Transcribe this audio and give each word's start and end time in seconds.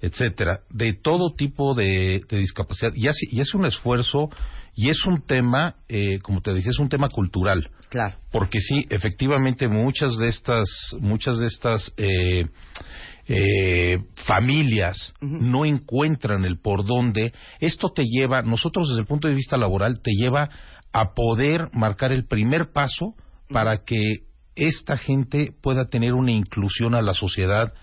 etcétera, 0.00 0.60
de 0.70 0.92
todo 0.94 1.34
tipo 1.34 1.74
de, 1.74 2.22
discapacidad. 2.30 2.92
Y 2.94 3.08
hace, 3.08 3.26
y 3.30 3.40
hace 3.40 3.56
un 3.56 3.66
esfuerzo 3.66 4.30
y 4.80 4.88
es 4.88 5.04
un 5.04 5.20
tema, 5.20 5.74
eh, 5.90 6.20
como 6.20 6.40
te 6.40 6.54
decía, 6.54 6.70
es 6.70 6.78
un 6.78 6.88
tema 6.88 7.10
cultural. 7.10 7.68
Claro. 7.90 8.16
Porque 8.32 8.60
sí, 8.60 8.86
efectivamente, 8.88 9.68
muchas 9.68 10.16
de 10.16 10.28
estas, 10.28 10.70
muchas 10.98 11.36
de 11.36 11.48
estas 11.48 11.92
eh, 11.98 12.46
eh, 13.28 13.98
familias 14.26 15.12
no 15.20 15.66
encuentran 15.66 16.46
el 16.46 16.58
por 16.58 16.86
dónde. 16.86 17.34
Esto 17.58 17.90
te 17.94 18.04
lleva, 18.04 18.40
nosotros 18.40 18.88
desde 18.88 19.02
el 19.02 19.06
punto 19.06 19.28
de 19.28 19.34
vista 19.34 19.58
laboral, 19.58 20.00
te 20.00 20.12
lleva 20.12 20.48
a 20.94 21.12
poder 21.12 21.68
marcar 21.74 22.10
el 22.10 22.24
primer 22.26 22.72
paso 22.72 23.14
para 23.50 23.84
que 23.84 24.20
esta 24.56 24.96
gente 24.96 25.52
pueda 25.60 25.90
tener 25.90 26.14
una 26.14 26.32
inclusión 26.32 26.94
a 26.94 27.02
la 27.02 27.12
sociedad 27.12 27.74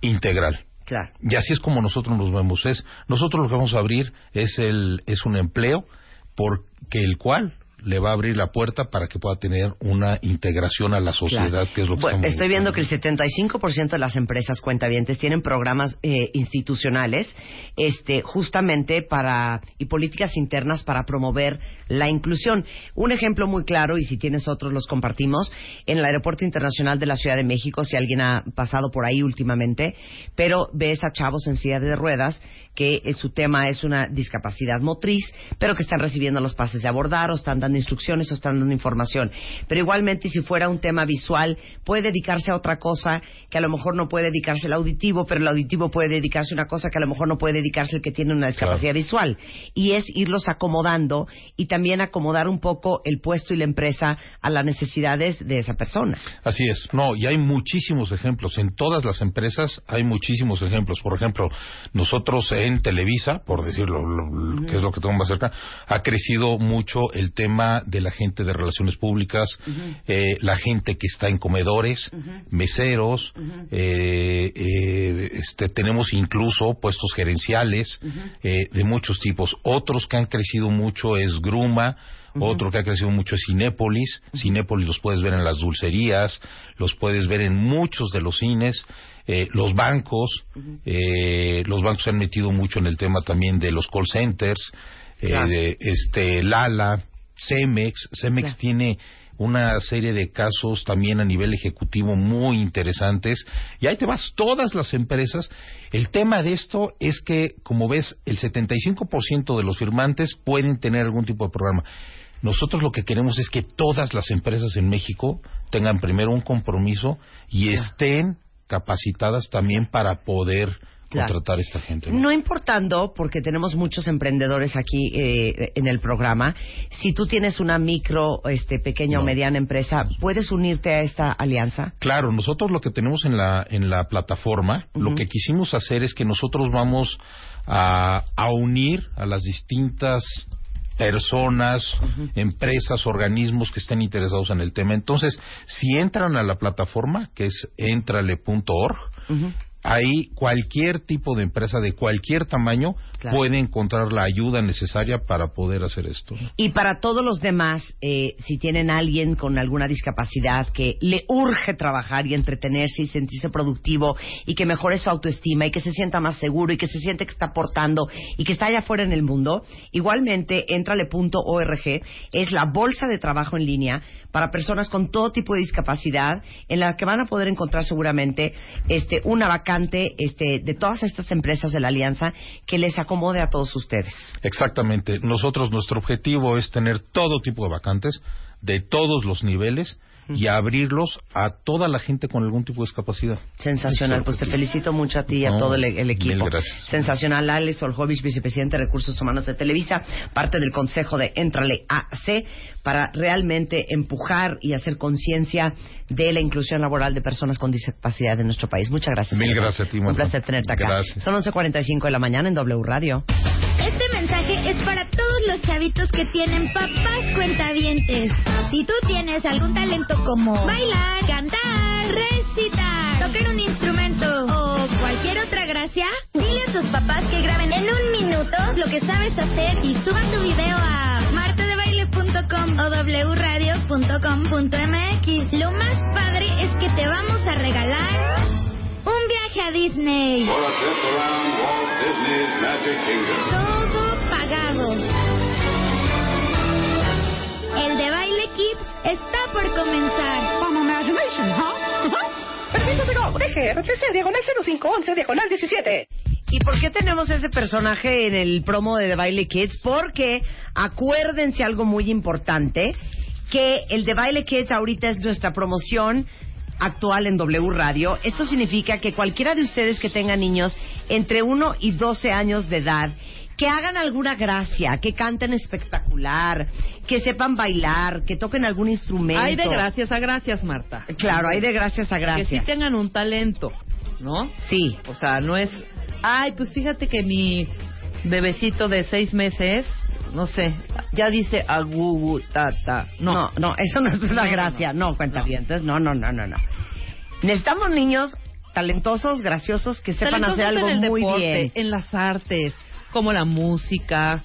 integral. 0.00 0.64
Claro. 0.86 1.10
Y 1.20 1.34
así 1.34 1.52
es 1.52 1.60
como 1.60 1.82
nosotros 1.82 2.16
nos 2.16 2.32
vemos. 2.32 2.64
Es, 2.64 2.82
nosotros 3.06 3.42
lo 3.42 3.48
que 3.50 3.54
vamos 3.54 3.74
a 3.74 3.80
abrir 3.80 4.14
es, 4.32 4.58
el, 4.58 5.02
es 5.04 5.26
un 5.26 5.36
empleo 5.36 5.84
porque 6.34 7.00
el 7.00 7.18
cual 7.18 7.54
le 7.84 7.98
va 7.98 8.10
a 8.10 8.12
abrir 8.12 8.36
la 8.36 8.48
puerta 8.48 8.84
para 8.84 9.08
que 9.08 9.18
pueda 9.18 9.36
tener 9.36 9.72
una 9.80 10.18
integración 10.22 10.94
a 10.94 11.00
la 11.00 11.12
sociedad, 11.12 11.68
que 11.74 11.82
es 11.82 11.88
lo 11.88 11.96
que 11.96 12.02
bueno, 12.02 12.26
Estoy 12.26 12.48
viendo 12.48 12.72
que 12.72 12.80
el 12.80 12.88
75% 12.88 13.90
de 13.90 13.98
las 13.98 14.16
empresas 14.16 14.60
cuentavientes 14.60 15.18
tienen 15.18 15.42
programas 15.42 15.96
eh, 16.02 16.30
institucionales 16.34 17.34
este, 17.76 18.22
justamente 18.22 19.02
para 19.02 19.60
y 19.78 19.86
políticas 19.86 20.36
internas 20.36 20.82
para 20.82 21.04
promover 21.04 21.58
la 21.88 22.08
inclusión. 22.08 22.64
Un 22.94 23.12
ejemplo 23.12 23.46
muy 23.46 23.64
claro, 23.64 23.98
y 23.98 24.04
si 24.04 24.16
tienes 24.16 24.48
otros 24.48 24.72
los 24.72 24.86
compartimos, 24.86 25.52
en 25.86 25.98
el 25.98 26.04
Aeropuerto 26.04 26.44
Internacional 26.44 26.98
de 26.98 27.06
la 27.06 27.16
Ciudad 27.16 27.36
de 27.36 27.44
México, 27.44 27.84
si 27.84 27.96
alguien 27.96 28.20
ha 28.20 28.44
pasado 28.54 28.90
por 28.92 29.04
ahí 29.04 29.22
últimamente, 29.22 29.94
pero 30.34 30.68
ves 30.72 31.02
a 31.04 31.12
chavos 31.12 31.46
en 31.46 31.56
silla 31.56 31.80
de 31.80 31.96
ruedas 31.96 32.40
que 32.74 33.00
eh, 33.04 33.12
su 33.12 33.30
tema 33.30 33.68
es 33.68 33.84
una 33.84 34.06
discapacidad 34.08 34.80
motriz, 34.80 35.24
pero 35.58 35.74
que 35.74 35.82
están 35.82 36.00
recibiendo 36.00 36.40
los 36.40 36.54
pases 36.54 36.82
de 36.82 36.88
abordar 36.88 37.30
o 37.30 37.34
están 37.34 37.60
dando 37.60 37.71
instrucciones 37.78 38.30
o 38.30 38.34
están 38.34 38.58
dando 38.58 38.72
información. 38.72 39.30
Pero 39.68 39.80
igualmente, 39.80 40.28
si 40.28 40.40
fuera 40.42 40.68
un 40.68 40.78
tema 40.78 41.04
visual, 41.04 41.58
puede 41.84 42.02
dedicarse 42.02 42.50
a 42.50 42.56
otra 42.56 42.78
cosa 42.78 43.22
que 43.50 43.58
a 43.58 43.60
lo 43.60 43.68
mejor 43.68 43.94
no 43.94 44.08
puede 44.08 44.26
dedicarse 44.26 44.66
el 44.66 44.72
auditivo, 44.72 45.24
pero 45.26 45.40
el 45.40 45.48
auditivo 45.48 45.90
puede 45.90 46.08
dedicarse 46.08 46.54
a 46.54 46.56
una 46.56 46.66
cosa 46.66 46.90
que 46.90 46.98
a 46.98 47.00
lo 47.00 47.08
mejor 47.08 47.28
no 47.28 47.38
puede 47.38 47.54
dedicarse 47.54 47.96
el 47.96 48.02
que 48.02 48.12
tiene 48.12 48.32
una 48.32 48.48
discapacidad 48.48 48.94
visual. 48.94 49.38
Y 49.74 49.92
es 49.92 50.04
irlos 50.14 50.48
acomodando 50.48 51.26
y 51.56 51.66
también 51.66 52.00
acomodar 52.00 52.48
un 52.48 52.60
poco 52.60 53.00
el 53.04 53.20
puesto 53.20 53.54
y 53.54 53.56
la 53.58 53.64
empresa 53.64 54.16
a 54.40 54.50
las 54.50 54.64
necesidades 54.64 55.46
de 55.46 55.58
esa 55.58 55.74
persona. 55.74 56.18
Así 56.44 56.64
es. 56.68 56.88
No, 56.92 57.16
y 57.16 57.26
hay 57.26 57.38
muchísimos 57.38 58.12
ejemplos. 58.12 58.58
En 58.58 58.74
todas 58.74 59.04
las 59.04 59.20
empresas 59.20 59.82
hay 59.86 60.04
muchísimos 60.04 60.62
ejemplos. 60.62 61.00
Por 61.02 61.16
ejemplo, 61.16 61.48
nosotros 61.92 62.50
en 62.52 62.82
Televisa, 62.82 63.42
por 63.44 63.64
decirlo, 63.64 64.00
que 64.66 64.76
es 64.76 64.82
lo 64.82 64.90
que 64.90 65.00
tengo 65.00 65.14
más 65.14 65.28
cerca, 65.28 65.52
ha 65.86 66.02
crecido 66.02 66.58
mucho 66.58 67.12
el 67.12 67.32
tema 67.32 67.61
de 67.86 68.00
la 68.00 68.10
gente 68.10 68.44
de 68.44 68.52
relaciones 68.52 68.96
públicas, 68.96 69.48
eh, 70.06 70.36
la 70.40 70.56
gente 70.56 70.96
que 70.96 71.06
está 71.06 71.28
en 71.28 71.38
comedores, 71.38 72.10
meseros, 72.50 73.32
eh, 73.70 74.52
eh, 74.54 75.30
este, 75.32 75.68
tenemos 75.68 76.12
incluso 76.12 76.78
puestos 76.80 77.12
gerenciales 77.14 78.00
de 78.42 78.84
muchos 78.84 79.18
tipos. 79.20 79.56
Otros 79.62 80.06
que 80.06 80.16
han 80.16 80.26
crecido 80.26 80.70
mucho 80.70 81.16
es 81.16 81.40
Gruma, 81.40 81.96
otro 82.34 82.70
que 82.70 82.78
ha 82.78 82.84
crecido 82.84 83.10
mucho 83.10 83.34
es 83.34 83.42
Cinépolis. 83.46 84.22
Cinépolis 84.34 84.86
los 84.86 84.98
puedes 85.00 85.20
ver 85.20 85.34
en 85.34 85.44
las 85.44 85.58
dulcerías, 85.58 86.40
los 86.78 86.94
puedes 86.94 87.26
ver 87.26 87.42
en 87.42 87.56
muchos 87.56 88.10
de 88.10 88.20
los 88.20 88.38
cines. 88.38 88.84
los 89.52 89.74
bancos, 89.74 90.44
los 90.54 91.82
bancos 91.82 92.02
se 92.02 92.10
han 92.10 92.18
metido 92.18 92.52
mucho 92.52 92.78
en 92.78 92.86
el 92.86 92.96
tema 92.96 93.20
también 93.24 93.58
de 93.58 93.70
los 93.70 93.86
call 93.86 94.06
centers, 94.06 94.72
de, 95.20 95.76
este, 95.78 96.42
Lala, 96.42 97.04
Cemex. 97.36 98.08
Cemex 98.12 98.56
tiene 98.56 98.98
una 99.38 99.80
serie 99.80 100.12
de 100.12 100.30
casos 100.30 100.84
también 100.84 101.20
a 101.20 101.24
nivel 101.24 101.54
ejecutivo 101.54 102.14
muy 102.16 102.60
interesantes. 102.60 103.44
Y 103.80 103.86
ahí 103.86 103.96
te 103.96 104.06
vas, 104.06 104.32
todas 104.34 104.74
las 104.74 104.94
empresas. 104.94 105.48
El 105.90 106.10
tema 106.10 106.42
de 106.42 106.52
esto 106.52 106.92
es 107.00 107.20
que, 107.22 107.54
como 107.62 107.88
ves, 107.88 108.16
el 108.24 108.38
75% 108.38 109.56
de 109.56 109.64
los 109.64 109.78
firmantes 109.78 110.34
pueden 110.44 110.78
tener 110.78 111.02
algún 111.02 111.24
tipo 111.24 111.44
de 111.44 111.52
programa. 111.52 111.84
Nosotros 112.42 112.82
lo 112.82 112.90
que 112.90 113.04
queremos 113.04 113.38
es 113.38 113.48
que 113.50 113.62
todas 113.62 114.14
las 114.14 114.30
empresas 114.30 114.76
en 114.76 114.88
México 114.88 115.40
tengan 115.70 116.00
primero 116.00 116.32
un 116.32 116.40
compromiso 116.40 117.18
y 117.48 117.68
estén 117.68 118.38
capacitadas 118.66 119.48
también 119.48 119.86
para 119.86 120.24
poder 120.24 120.68
contratar 121.12 121.60
esta 121.60 121.80
gente. 121.80 122.10
¿no? 122.10 122.32
importando, 122.32 123.12
porque 123.14 123.40
tenemos 123.40 123.74
muchos 123.74 124.08
emprendedores 124.08 124.76
aquí 124.76 125.08
eh, 125.14 125.72
en 125.74 125.86
el 125.86 126.00
programa, 126.00 126.54
si 126.90 127.12
tú 127.12 127.26
tienes 127.26 127.60
una 127.60 127.78
micro, 127.78 128.42
este, 128.48 128.78
pequeña 128.78 129.20
o 129.20 129.22
mediana 129.22 129.58
empresa, 129.58 130.04
¿puedes 130.20 130.50
unirte 130.50 130.90
a 130.90 131.00
esta 131.00 131.32
alianza? 131.32 131.94
Claro, 131.98 132.32
nosotros 132.32 132.70
lo 132.70 132.80
que 132.80 132.90
tenemos 132.90 133.24
en 133.24 133.36
la, 133.36 133.66
en 133.68 133.90
la 133.90 134.04
plataforma, 134.04 134.86
lo 134.94 135.14
que 135.14 135.26
quisimos 135.26 135.74
hacer 135.74 136.02
es 136.02 136.14
que 136.14 136.24
nosotros 136.24 136.70
vamos 136.72 137.18
a, 137.66 138.24
a 138.36 138.50
unir 138.50 139.06
a 139.16 139.26
las 139.26 139.42
distintas 139.42 140.24
personas, 140.96 141.82
empresas, 142.34 143.06
organismos 143.06 143.70
que 143.70 143.80
estén 143.80 144.02
interesados 144.02 144.50
en 144.50 144.60
el 144.60 144.72
tema. 144.72 144.94
Entonces, 144.94 145.38
si 145.66 145.96
entran 145.98 146.36
a 146.36 146.42
la 146.42 146.56
plataforma, 146.56 147.30
que 147.34 147.46
es 147.46 147.68
entrale.org, 147.76 148.98
Ahí 149.82 150.28
cualquier 150.34 151.00
tipo 151.00 151.34
de 151.34 151.42
empresa 151.42 151.80
de 151.80 151.92
cualquier 151.92 152.46
tamaño 152.46 152.94
Claro. 153.22 153.36
puede 153.36 153.58
encontrar 153.60 154.12
la 154.12 154.24
ayuda 154.24 154.62
necesaria 154.62 155.18
para 155.26 155.52
poder 155.54 155.84
hacer 155.84 156.06
esto. 156.06 156.34
Y 156.56 156.70
para 156.70 156.98
todos 156.98 157.24
los 157.24 157.40
demás, 157.40 157.94
eh, 158.00 158.34
si 158.38 158.58
tienen 158.58 158.90
a 158.90 158.98
alguien 158.98 159.36
con 159.36 159.58
alguna 159.58 159.86
discapacidad 159.86 160.66
que 160.74 160.96
le 161.00 161.22
urge 161.28 161.74
trabajar 161.74 162.26
y 162.26 162.34
entretenerse 162.34 163.02
y 163.02 163.06
sentirse 163.06 163.48
productivo 163.48 164.16
y 164.44 164.56
que 164.56 164.66
mejore 164.66 164.98
su 164.98 165.08
autoestima 165.08 165.66
y 165.66 165.70
que 165.70 165.80
se 165.80 165.92
sienta 165.92 166.18
más 166.18 166.36
seguro 166.38 166.72
y 166.72 166.76
que 166.76 166.88
se 166.88 166.98
siente 166.98 167.24
que 167.24 167.30
está 167.30 167.46
aportando 167.46 168.08
y 168.36 168.42
que 168.42 168.54
está 168.54 168.66
allá 168.66 168.80
afuera 168.80 169.04
en 169.04 169.12
el 169.12 169.22
mundo, 169.22 169.62
igualmente 169.92 170.74
entrale.org 170.74 172.02
es 172.32 172.50
la 172.50 172.64
bolsa 172.64 173.06
de 173.06 173.18
trabajo 173.18 173.56
en 173.56 173.66
línea 173.66 174.02
para 174.32 174.50
personas 174.50 174.88
con 174.88 175.10
todo 175.10 175.30
tipo 175.30 175.54
de 175.54 175.60
discapacidad 175.60 176.42
en 176.68 176.80
la 176.80 176.96
que 176.96 177.04
van 177.04 177.20
a 177.20 177.26
poder 177.26 177.48
encontrar 177.48 177.84
seguramente 177.84 178.54
este 178.88 179.20
una 179.24 179.46
vacante 179.72 180.14
este 180.18 180.60
de 180.62 180.74
todas 180.74 181.02
estas 181.02 181.30
empresas 181.30 181.72
de 181.72 181.80
la 181.80 181.88
alianza 181.88 182.32
que 182.66 182.78
les 182.78 182.98
acomode 182.98 183.40
a 183.40 183.48
todos 183.48 183.74
ustedes. 183.74 184.12
Exactamente. 184.42 185.18
Nosotros, 185.20 185.70
nuestro 185.70 185.98
objetivo 185.98 186.58
es 186.58 186.70
tener 186.70 186.98
todo 186.98 187.40
tipo 187.40 187.64
de 187.64 187.70
vacantes, 187.70 188.20
de 188.60 188.80
todos 188.80 189.24
los 189.24 189.42
niveles, 189.42 189.98
y 190.28 190.46
abrirlos 190.46 191.20
a 191.34 191.50
toda 191.64 191.88
la 191.88 191.98
gente 191.98 192.28
con 192.28 192.42
algún 192.44 192.64
tipo 192.64 192.82
de 192.82 192.86
discapacidad. 192.86 193.38
Sensacional, 193.58 194.22
pues 194.24 194.38
te 194.38 194.46
felicito 194.46 194.92
mucho 194.92 195.18
a 195.18 195.24
ti 195.24 195.38
y 195.38 195.46
a 195.46 195.50
No, 195.50 195.58
todo 195.58 195.74
el, 195.74 195.84
el 195.84 196.10
equipo. 196.10 196.34
mil 196.34 196.50
gracias. 196.50 196.86
Sensacional, 196.88 197.48
Alex 197.50 197.82
Oljovich, 197.82 198.22
vicepresidente 198.22 198.76
de 198.78 198.84
Recursos 198.84 199.20
Humanos 199.20 199.46
de 199.46 199.54
Televisa, 199.54 200.02
parte 200.32 200.58
del 200.58 200.70
consejo 200.70 201.18
de 201.18 201.32
Entrale 201.36 201.84
AC, 201.88 202.44
para 202.82 203.10
realmente 203.12 203.86
empujar 203.90 204.58
y 204.60 204.72
hacer 204.74 204.96
conciencia 204.98 205.72
de 206.08 206.32
la 206.32 206.40
inclusión 206.40 206.80
laboral 206.80 207.14
de 207.14 207.20
personas 207.22 207.58
con 207.58 207.70
discapacidad 207.70 208.38
en 208.40 208.46
nuestro 208.46 208.68
país. 208.68 208.90
Muchas 208.90 209.10
gracias. 209.14 209.38
Mil 209.38 209.54
gracias 209.54 209.86
a 209.86 209.90
ti, 209.90 209.98
Un 209.98 210.14
placer 210.14 210.42
tenerte 210.42 210.72
acá. 210.72 210.84
Gracias. 210.88 211.22
Son 211.22 211.34
11.45 211.34 212.04
de 212.04 212.10
la 212.10 212.18
mañana 212.18 212.48
en 212.48 212.54
W 212.54 212.82
Radio. 212.84 213.24
Este 213.28 214.11
mensaje 214.22 214.70
es 214.70 214.78
para 214.84 215.04
todos 215.10 215.40
los 215.48 215.60
chavitos 215.62 216.08
que 216.12 216.24
tienen 216.26 216.72
papás 216.72 217.18
cuentavientes. 217.34 218.30
Si 218.70 218.84
tú 218.84 218.92
tienes 219.08 219.44
algún 219.44 219.74
talento 219.74 220.14
como 220.24 220.64
bailar, 220.64 221.26
cantar, 221.26 222.06
recitar, 222.06 223.18
tocar 223.18 223.48
un 223.50 223.58
instrumento 223.58 224.44
o 224.44 224.86
cualquier 225.00 225.40
otra 225.40 225.66
gracia, 225.66 226.06
dile 226.34 226.62
a 226.68 226.72
tus 226.72 226.84
papás 226.90 227.24
que 227.32 227.42
graben 227.42 227.72
en 227.72 227.84
un 227.84 228.12
minuto 228.12 228.56
lo 228.76 228.86
que 228.86 229.00
sabes 229.00 229.36
hacer 229.36 229.84
y 229.84 229.96
suban 230.04 230.30
tu 230.30 230.40
video 230.40 230.76
a 230.76 231.28
martadebaile.com 231.32 232.78
o 232.78 232.90
wradio.com.mx. 233.32 235.52
Lo 235.52 235.72
más 235.72 236.00
padre 236.14 236.62
es 236.62 236.70
que 236.76 236.90
te 236.94 237.08
vamos 237.08 237.44
a 237.44 237.56
regalar 237.56 238.46
un 239.04 239.28
viaje 239.28 239.62
a 239.66 239.72
Disney. 239.72 240.48
Disney's 242.02 242.60
Magic 242.60 242.98
Kingdom. 243.06 243.50
Todo 243.50 244.01
está 249.72 249.84
por 249.84 249.84
comenzar. 249.84 250.42
Permiso 252.72 253.04
de 253.04 253.14
go, 253.14 253.38
deje, 253.38 253.74
RTC, 253.74 254.12
diagonal 254.12 254.40
0511, 254.64 255.14
diagonal 255.14 255.48
17. 255.48 256.08
¿Y 256.50 256.60
por 256.60 256.78
qué 256.80 256.90
tenemos 256.90 257.30
ese 257.30 257.48
personaje 257.48 258.26
en 258.26 258.34
el 258.34 258.62
promo 258.64 258.96
de 258.96 259.08
The 259.08 259.16
Baile 259.16 259.46
Kids? 259.48 259.78
Porque 259.82 260.42
acuérdense 260.74 261.64
algo 261.64 261.84
muy 261.84 262.10
importante, 262.10 262.94
que 263.50 263.80
el 263.88 264.04
The 264.04 264.14
Baile 264.14 264.44
Kids 264.44 264.70
ahorita 264.70 265.10
es 265.10 265.18
nuestra 265.20 265.52
promoción 265.52 266.26
actual 266.78 267.26
en 267.26 267.36
W 267.36 267.70
Radio. 267.70 268.18
Esto 268.22 268.46
significa 268.46 268.98
que 268.98 269.12
cualquiera 269.12 269.54
de 269.54 269.62
ustedes 269.62 270.00
que 270.00 270.10
tenga 270.10 270.36
niños 270.36 270.76
entre 271.08 271.42
1 271.42 271.76
y 271.80 271.92
12 271.92 272.32
años 272.32 272.68
de 272.68 272.78
edad, 272.78 273.10
que 273.62 273.68
hagan 273.68 273.96
alguna 273.96 274.34
gracia, 274.34 274.98
que 275.00 275.12
canten 275.12 275.52
espectacular, 275.52 276.66
que 277.06 277.20
sepan 277.20 277.54
bailar, 277.54 278.24
que 278.24 278.36
toquen 278.36 278.64
algún 278.64 278.88
instrumento. 278.88 279.40
Hay 279.40 279.54
de 279.54 279.68
gracias 279.68 280.10
a 280.10 280.18
gracias, 280.18 280.64
Marta. 280.64 281.04
Claro, 281.16 281.46
hay 281.46 281.60
de 281.60 281.70
gracias 281.72 282.10
a 282.10 282.16
Que 282.16 282.22
gracias. 282.22 282.48
sí 282.48 282.58
tengan 282.66 282.96
un 282.96 283.12
talento, 283.12 283.70
¿no? 284.18 284.50
Sí. 284.68 284.98
O 285.06 285.14
sea, 285.14 285.38
no 285.38 285.56
es, 285.56 285.70
ay, 286.24 286.54
pues 286.56 286.72
fíjate 286.72 287.06
que 287.06 287.22
mi 287.22 287.68
bebecito 288.24 288.88
de 288.88 289.04
seis 289.04 289.32
meses, 289.32 289.86
no 290.34 290.48
sé, 290.48 290.74
ya 291.12 291.30
dice 291.30 291.64
agugu 291.68 292.40
tata. 292.52 293.06
No, 293.20 293.32
No, 293.32 293.46
no, 293.60 293.74
eso 293.76 294.00
no 294.00 294.08
es 294.08 294.22
una 294.28 294.44
No, 294.44 294.50
gracia. 294.50 294.92
No, 294.92 295.10
no. 295.10 295.16
cuentavientes. 295.16 295.84
No, 295.84 296.00
no, 296.00 296.14
no, 296.14 296.32
no, 296.32 296.48
no. 296.48 296.56
Necesitamos 297.44 297.90
niños 297.90 298.36
talentosos, 298.74 299.40
graciosos, 299.40 300.00
que 300.00 300.14
sepan 300.14 300.40
Talentosos 300.40 300.58
hacer 300.58 300.66
algo 300.66 300.88
en 300.88 301.04
el 301.04 301.10
muy 301.10 301.20
deporte, 301.20 301.46
bien. 301.46 301.72
en 301.76 301.90
las 301.92 302.12
artes, 302.12 302.74
como 303.12 303.32
la 303.32 303.44
música, 303.44 304.42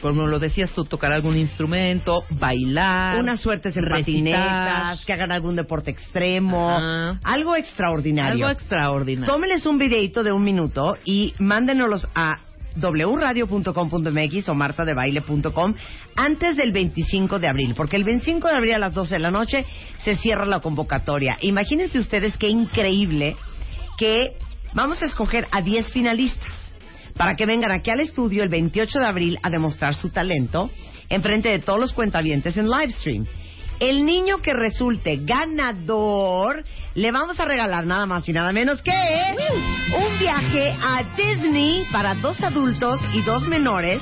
como 0.00 0.26
lo 0.26 0.38
decías 0.38 0.70
tú, 0.70 0.84
tocar 0.84 1.12
algún 1.12 1.36
instrumento, 1.36 2.24
bailar. 2.30 3.20
Unas 3.20 3.40
suertes 3.40 3.76
en 3.76 3.88
patinetas, 3.88 5.04
que 5.04 5.12
hagan 5.12 5.32
algún 5.32 5.56
deporte 5.56 5.90
extremo, 5.90 6.70
Ajá. 6.70 7.20
algo 7.24 7.56
extraordinario. 7.56 8.46
Algo 8.46 8.58
extraordinario. 8.58 9.32
Tómenles 9.32 9.66
un 9.66 9.78
videito 9.78 10.22
de 10.22 10.32
un 10.32 10.44
minuto 10.44 10.96
y 11.04 11.34
mándenoslos 11.38 12.08
a 12.14 12.38
wradio.com.mx 12.76 14.48
o 14.48 14.54
martadebaile.com 14.54 15.74
antes 16.16 16.56
del 16.56 16.72
25 16.72 17.38
de 17.38 17.48
abril, 17.48 17.74
porque 17.76 17.96
el 17.96 18.04
25 18.04 18.48
de 18.48 18.56
abril 18.56 18.74
a 18.74 18.78
las 18.78 18.94
12 18.94 19.14
de 19.14 19.20
la 19.20 19.30
noche 19.30 19.66
se 19.98 20.16
cierra 20.16 20.44
la 20.44 20.60
convocatoria. 20.60 21.36
Imagínense 21.40 21.98
ustedes 21.98 22.36
qué 22.36 22.48
increíble 22.48 23.36
que 23.96 24.36
vamos 24.72 25.02
a 25.02 25.06
escoger 25.06 25.46
a 25.52 25.62
10 25.62 25.90
finalistas 25.92 26.63
para 27.16 27.34
que 27.34 27.46
vengan 27.46 27.72
aquí 27.72 27.90
al 27.90 28.00
estudio 28.00 28.42
el 28.42 28.48
28 28.48 28.98
de 28.98 29.06
abril 29.06 29.38
a 29.42 29.50
demostrar 29.50 29.94
su 29.94 30.10
talento 30.10 30.70
enfrente 31.08 31.48
de 31.48 31.58
todos 31.58 31.78
los 31.78 31.92
cuentavientes 31.92 32.56
en 32.56 32.68
livestream. 32.68 33.26
El 33.80 34.04
niño 34.04 34.38
que 34.38 34.54
resulte 34.54 35.18
ganador 35.22 36.64
le 36.94 37.10
vamos 37.10 37.38
a 37.40 37.44
regalar 37.44 37.86
nada 37.86 38.06
más 38.06 38.28
y 38.28 38.32
nada 38.32 38.52
menos 38.52 38.82
que 38.82 38.92
un 38.92 40.18
viaje 40.18 40.72
a 40.80 41.02
Disney 41.16 41.84
para 41.92 42.14
dos 42.14 42.40
adultos 42.40 43.00
y 43.12 43.22
dos 43.22 43.46
menores 43.48 44.00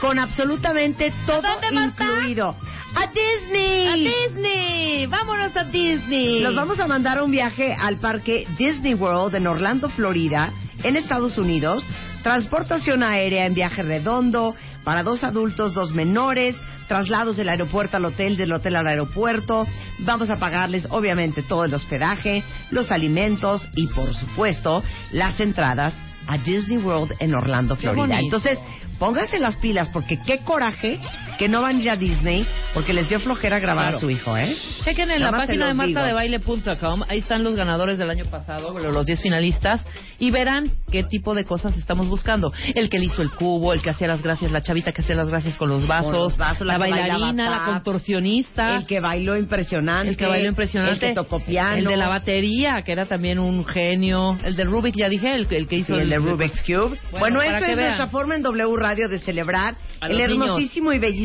con 0.00 0.18
absolutamente 0.18 1.12
todo 1.26 1.48
incluido. 1.72 2.54
A 2.96 3.06
Disney. 3.08 3.86
¡A 3.88 4.28
Disney! 4.28 5.06
¡Vámonos 5.06 5.56
a 5.56 5.64
Disney! 5.64 6.40
Los 6.40 6.54
vamos 6.54 6.78
a 6.78 6.86
mandar 6.86 7.20
un 7.22 7.30
viaje 7.30 7.74
al 7.74 7.98
parque 7.98 8.46
Disney 8.56 8.94
World 8.94 9.34
en 9.34 9.46
Orlando, 9.48 9.88
Florida, 9.88 10.52
en 10.82 10.96
Estados 10.96 11.36
Unidos. 11.36 11.84
Transportación 12.24 13.02
aérea 13.02 13.44
en 13.44 13.52
viaje 13.52 13.82
redondo 13.82 14.54
para 14.82 15.02
dos 15.02 15.22
adultos, 15.24 15.74
dos 15.74 15.92
menores. 15.92 16.56
Traslados 16.88 17.36
del 17.36 17.50
aeropuerto 17.50 17.98
al 17.98 18.04
hotel, 18.06 18.38
del 18.38 18.50
hotel 18.52 18.76
al 18.76 18.86
aeropuerto. 18.86 19.66
Vamos 20.00 20.30
a 20.30 20.36
pagarles, 20.36 20.86
obviamente, 20.90 21.42
todo 21.42 21.66
el 21.66 21.74
hospedaje, 21.74 22.42
los 22.70 22.90
alimentos 22.90 23.68
y, 23.74 23.88
por 23.88 24.12
supuesto, 24.14 24.82
las 25.12 25.38
entradas 25.38 25.94
a 26.26 26.38
Disney 26.42 26.78
World 26.78 27.14
en 27.20 27.34
Orlando, 27.34 27.76
Florida. 27.76 28.18
Entonces, 28.18 28.58
pónganse 28.98 29.38
las 29.38 29.56
pilas 29.56 29.90
porque 29.90 30.18
qué 30.24 30.38
coraje 30.40 31.00
que 31.38 31.48
no 31.48 31.62
van 31.62 31.78
a 31.78 31.82
ir 31.82 31.90
a 31.90 31.96
Disney 31.96 32.46
porque 32.72 32.92
les 32.92 33.08
dio 33.08 33.18
flojera 33.20 33.58
grabar 33.58 33.84
Claro. 33.84 33.96
a 33.98 34.00
su 34.00 34.10
hijo, 34.10 34.36
¿eh? 34.36 34.56
Chequen 34.84 35.10
en 35.10 35.20
Nada 35.20 35.30
la 35.32 35.38
página 35.46 35.66
de 35.68 35.74
martadebaile.com, 35.74 37.02
ahí 37.08 37.18
están 37.18 37.42
los 37.44 37.54
ganadores 37.56 37.98
del 37.98 38.10
año 38.10 38.24
pasado, 38.26 38.72
bueno, 38.72 38.90
los 38.90 39.06
10 39.06 39.20
finalistas, 39.22 39.84
y 40.18 40.30
verán 40.30 40.70
qué 40.90 41.02
tipo 41.04 41.34
de 41.34 41.44
cosas 41.44 41.76
estamos 41.76 42.08
buscando. 42.08 42.52
El 42.74 42.88
que 42.88 42.98
le 42.98 43.06
hizo 43.06 43.22
el 43.22 43.30
cubo, 43.30 43.72
el 43.72 43.82
que 43.82 43.90
hacía 43.90 44.06
las 44.08 44.22
gracias, 44.22 44.50
la 44.52 44.62
chavita 44.62 44.92
que 44.92 45.02
hacía 45.02 45.16
las 45.16 45.28
gracias 45.28 45.56
con 45.58 45.68
los 45.68 45.86
vasos, 45.86 46.10
Con 46.12 46.20
los 46.20 46.38
vasos, 46.38 46.66
la 46.66 46.78
bailarina, 46.78 47.50
la 47.50 47.64
contorsionista, 47.64 48.76
El 48.76 48.86
que 48.86 49.00
bailó 49.00 49.36
impresionante. 49.36 50.10
el 50.10 50.16
que 50.16 50.26
bailó 50.26 50.48
impresionante, 50.48 50.94
El 51.08 51.12
que 51.12 51.14
tocó 51.14 51.40
piano. 51.44 51.76
el 51.78 51.84
de 51.84 51.96
la 51.96 52.08
batería, 52.08 52.82
que 52.84 52.92
era 52.92 53.06
también 53.06 53.38
un 53.38 53.64
genio, 53.64 54.38
el 54.44 54.56
de 54.56 54.64
Rubik, 54.64 54.94
ya 54.96 55.08
dije, 55.08 55.34
el, 55.34 55.46
el 55.50 55.66
que 55.66 55.76
Sí, 55.76 55.80
hizo 55.82 55.94
el 55.96 56.08
de 56.08 56.16
Rubik's 56.18 56.62
Cube. 56.62 56.98
Bueno, 57.10 57.18
Bueno, 57.38 57.42
eso 57.42 57.64
es 57.64 57.76
vean. 57.76 57.88
nuestra 57.88 58.06
forma 58.08 58.34
en 58.36 58.42
W 58.42 58.76
Radio 58.76 59.08
de 59.08 59.18
celebrar 59.18 59.76
el 60.02 60.10
niños. 60.12 60.30
hermosísimo 60.30 60.92
y 60.92 60.98
bellísimo 60.98 61.23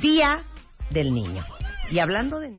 Día 0.00 0.42
del 0.90 1.14
Niño. 1.14 1.44
Y 1.90 1.98
hablando 1.98 2.40
de... 2.40 2.54